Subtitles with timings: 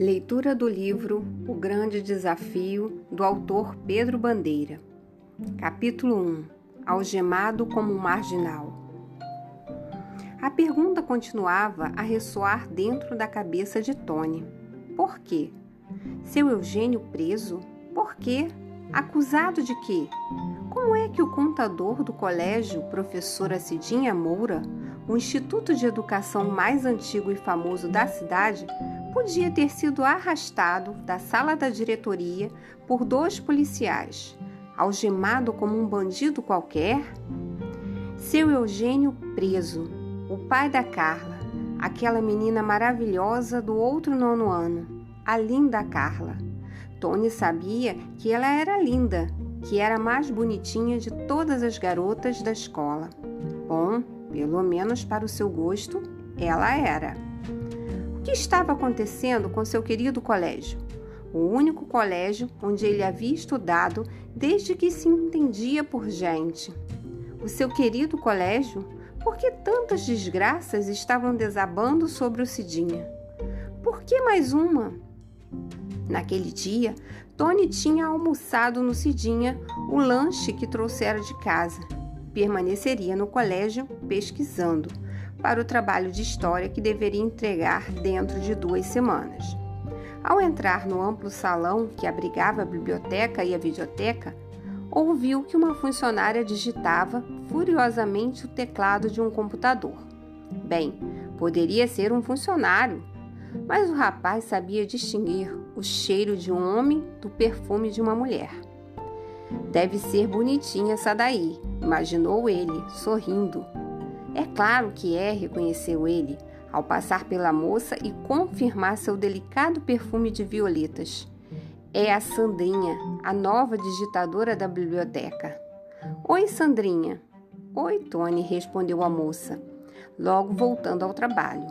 [0.00, 4.80] Leitura do livro O Grande Desafio, do autor Pedro Bandeira.
[5.58, 6.44] Capítulo 1
[6.86, 8.72] Algemado como um marginal.
[10.40, 14.42] A pergunta continuava a ressoar dentro da cabeça de Tony.
[14.96, 15.52] Por quê?
[16.24, 17.60] Seu Eugênio preso?
[17.94, 18.48] Por quê?
[18.90, 20.08] Acusado de quê?
[20.70, 24.62] Como é que o contador do colégio, professora Cidinha Moura,
[25.06, 28.66] o instituto de educação mais antigo e famoso da cidade,
[29.12, 32.50] podia ter sido arrastado da sala da diretoria
[32.86, 34.38] por dois policiais,
[34.76, 37.02] algemado como um bandido qualquer?
[38.16, 39.90] Seu Eugênio preso,
[40.28, 41.38] o pai da Carla,
[41.78, 44.86] aquela menina maravilhosa do outro nono ano,
[45.24, 46.36] a linda Carla.
[47.00, 49.26] Tony sabia que ela era linda,
[49.62, 53.08] que era a mais bonitinha de todas as garotas da escola.
[53.66, 56.02] Bom, pelo menos para o seu gosto,
[56.36, 57.14] ela era.
[58.30, 60.78] Que estava acontecendo com seu querido colégio?
[61.34, 66.72] O único colégio onde ele havia estudado desde que se entendia por gente.
[67.42, 68.88] O seu querido colégio?
[69.24, 73.04] Por que tantas desgraças estavam desabando sobre o Cidinha?
[73.82, 74.94] Por que mais uma?
[76.08, 76.94] Naquele dia,
[77.36, 81.80] Tony tinha almoçado no Cidinha o lanche que trouxera de casa.
[82.32, 84.88] Permaneceria no colégio pesquisando
[85.40, 89.56] para o trabalho de história que deveria entregar dentro de duas semanas.
[90.22, 94.34] Ao entrar no amplo salão que abrigava a biblioteca e a videoteca,
[94.90, 99.96] ouviu que uma funcionária digitava furiosamente o teclado de um computador.
[100.64, 100.98] Bem,
[101.38, 103.02] poderia ser um funcionário,
[103.66, 108.50] mas o rapaz sabia distinguir o cheiro de um homem do perfume de uma mulher.
[109.72, 113.64] Deve ser bonitinha essa daí, imaginou ele, sorrindo,
[114.34, 116.38] é claro que é, reconheceu ele,
[116.72, 121.26] ao passar pela moça e confirmar seu delicado perfume de violetas.
[121.92, 125.60] É a Sandrinha, a nova digitadora da biblioteca.
[126.28, 127.20] Oi, Sandrinha.
[127.74, 129.60] Oi, Tony, respondeu a moça,
[130.18, 131.66] logo voltando ao trabalho.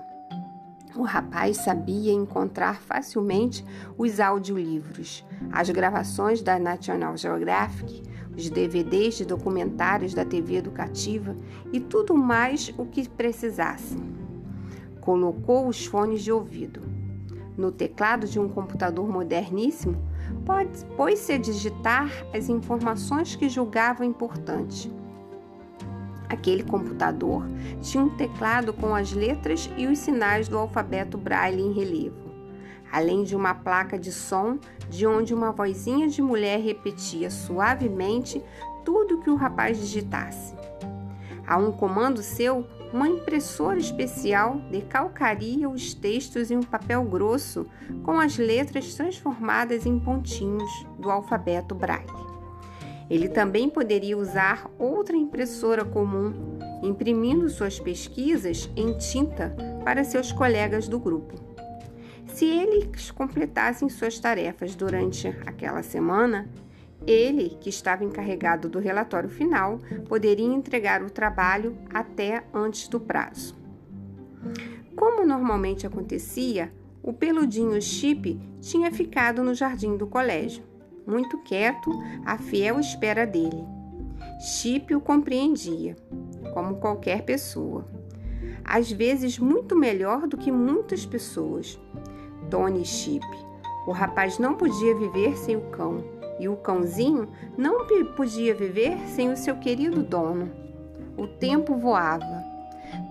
[0.95, 3.63] O rapaz sabia encontrar facilmente
[3.97, 8.03] os audiolivros, as gravações da National Geographic,
[8.39, 11.35] os DVDs de documentários da TV educativa
[11.71, 13.97] e tudo mais o que precisasse.
[15.01, 16.81] Colocou os fones de ouvido.
[17.57, 19.97] No teclado de um computador moderníssimo,
[20.95, 24.89] pôs-se a digitar as informações que julgava importantes.
[26.29, 27.43] Aquele computador
[27.81, 32.28] tinha um teclado com as letras e os sinais do alfabeto braille em relevo
[32.91, 34.57] além de uma placa de som
[34.89, 38.43] de onde uma vozinha de mulher repetia suavemente
[38.83, 40.55] tudo que o rapaz digitasse.
[41.45, 47.65] A um comando seu, uma impressora especial decalcaria os textos em um papel grosso
[48.03, 52.29] com as letras transformadas em pontinhos do alfabeto braille.
[53.09, 60.87] Ele também poderia usar outra impressora comum, imprimindo suas pesquisas em tinta para seus colegas
[60.87, 61.35] do grupo.
[62.33, 66.47] Se eles completassem suas tarefas durante aquela semana,
[67.05, 73.55] ele, que estava encarregado do relatório final, poderia entregar o trabalho até antes do prazo.
[74.95, 80.63] Como normalmente acontecia, o peludinho Chip tinha ficado no jardim do colégio,
[81.07, 81.91] muito quieto,
[82.25, 83.65] à fiel espera dele.
[84.39, 85.95] Chip o compreendia,
[86.53, 87.87] como qualquer pessoa.
[88.63, 91.79] Às vezes, muito melhor do que muitas pessoas.
[92.49, 93.25] Tony Chip.
[93.87, 96.03] O rapaz não podia viver sem o cão,
[96.39, 97.27] e o cãozinho
[97.57, 100.51] não podia viver sem o seu querido dono.
[101.17, 102.43] O tempo voava.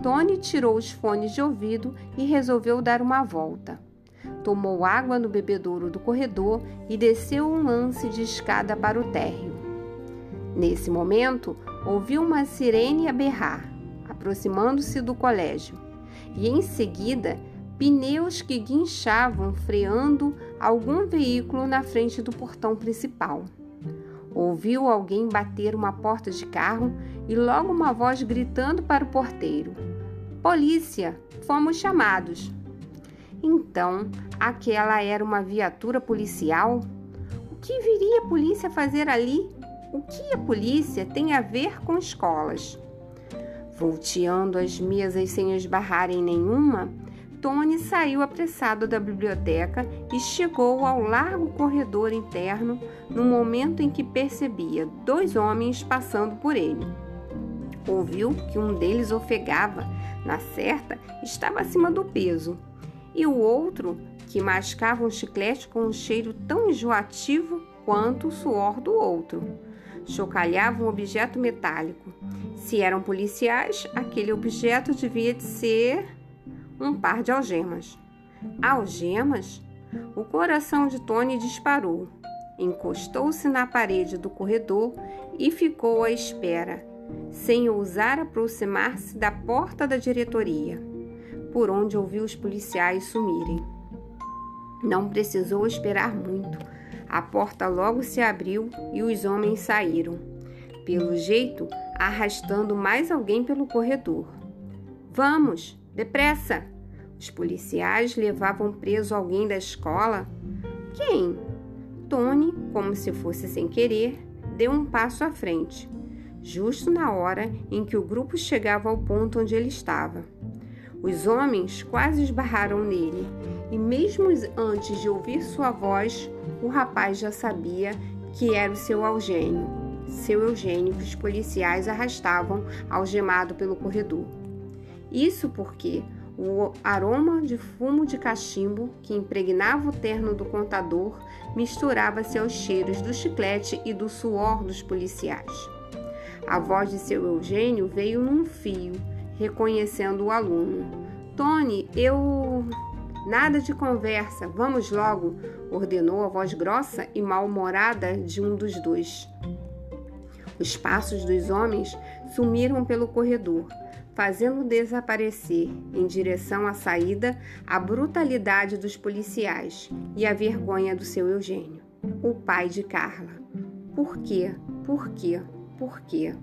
[0.02, 3.78] Tony tirou os fones de ouvido e resolveu dar uma volta.
[4.42, 9.52] Tomou água no bebedouro do corredor e desceu um lance de escada para o térreo.
[10.56, 13.70] Nesse momento, ouviu uma sirene berrar,
[14.08, 15.76] aproximando-se do colégio,
[16.34, 17.38] e em seguida
[17.78, 23.44] pneus que guinchavam freando algum veículo na frente do portão principal.
[24.34, 26.92] Ouviu alguém bater uma porta de carro
[27.28, 29.74] e logo uma voz gritando para o porteiro:
[30.42, 32.52] Polícia, fomos chamados.
[33.42, 36.80] Então, aquela era uma viatura policial?
[37.50, 39.48] O que viria a polícia fazer ali?
[39.92, 42.78] O que a polícia tem a ver com escolas?
[43.78, 46.88] Volteando as mesas sem esbarrar em nenhuma,
[47.40, 54.02] Tony saiu apressado da biblioteca e chegou ao largo corredor interno no momento em que
[54.02, 56.86] percebia dois homens passando por ele.
[57.86, 59.86] Ouviu que um deles ofegava,
[60.24, 62.58] na certa, estava acima do peso,
[63.14, 68.80] e o outro que mascava um chiclete com um cheiro tão enjoativo quanto o suor
[68.80, 69.42] do outro.
[70.04, 72.12] Chocalhava um objeto metálico.
[72.56, 76.17] Se eram policiais, aquele objeto devia de ser
[76.80, 77.98] um par de algemas.
[78.62, 79.62] Algemas?
[80.14, 82.08] O coração de Tony disparou.
[82.58, 84.92] Encostou-se na parede do corredor
[85.38, 86.84] e ficou à espera,
[87.30, 90.82] sem ousar aproximar-se da porta da diretoria,
[91.52, 93.64] por onde ouviu os policiais sumirem.
[94.82, 96.58] Não precisou esperar muito.
[97.08, 100.18] A porta logo se abriu e os homens saíram,
[100.84, 104.26] pelo jeito, arrastando mais alguém pelo corredor.
[105.10, 106.64] Vamos, depressa!
[107.18, 110.28] Os policiais levavam preso alguém da escola?
[110.94, 111.36] Quem?
[112.08, 114.16] Tony, como se fosse sem querer,
[114.56, 115.90] deu um passo à frente,
[116.40, 120.24] justo na hora em que o grupo chegava ao ponto onde ele estava.
[121.02, 123.26] Os homens quase esbarraram nele,
[123.72, 126.30] e mesmo antes de ouvir sua voz,
[126.62, 127.90] o rapaz já sabia
[128.34, 129.66] que era o seu Eugênio,
[130.06, 134.47] seu Eugênio que os policiais arrastavam algemado pelo corredor.
[135.10, 136.02] Isso porque
[136.38, 141.18] o aroma de fumo de cachimbo que impregnava o terno do contador
[141.56, 145.50] misturava-se aos cheiros do chiclete e do suor dos policiais.
[146.46, 148.92] A voz de seu Eugênio veio num fio,
[149.36, 150.86] reconhecendo o aluno.
[151.36, 152.64] Tony, eu.
[153.26, 155.34] Nada de conversa, vamos logo,
[155.70, 159.28] ordenou a voz grossa e mal-humorada de um dos dois.
[160.58, 161.94] Os passos dos homens
[162.34, 163.66] sumiram pelo corredor
[164.18, 171.28] fazendo desaparecer, em direção à saída, a brutalidade dos policiais e a vergonha do seu
[171.28, 171.80] Eugênio,
[172.20, 173.30] o pai de Carla.
[173.94, 174.52] Por quê?
[174.84, 175.40] Por quê?
[175.78, 176.34] Por quê?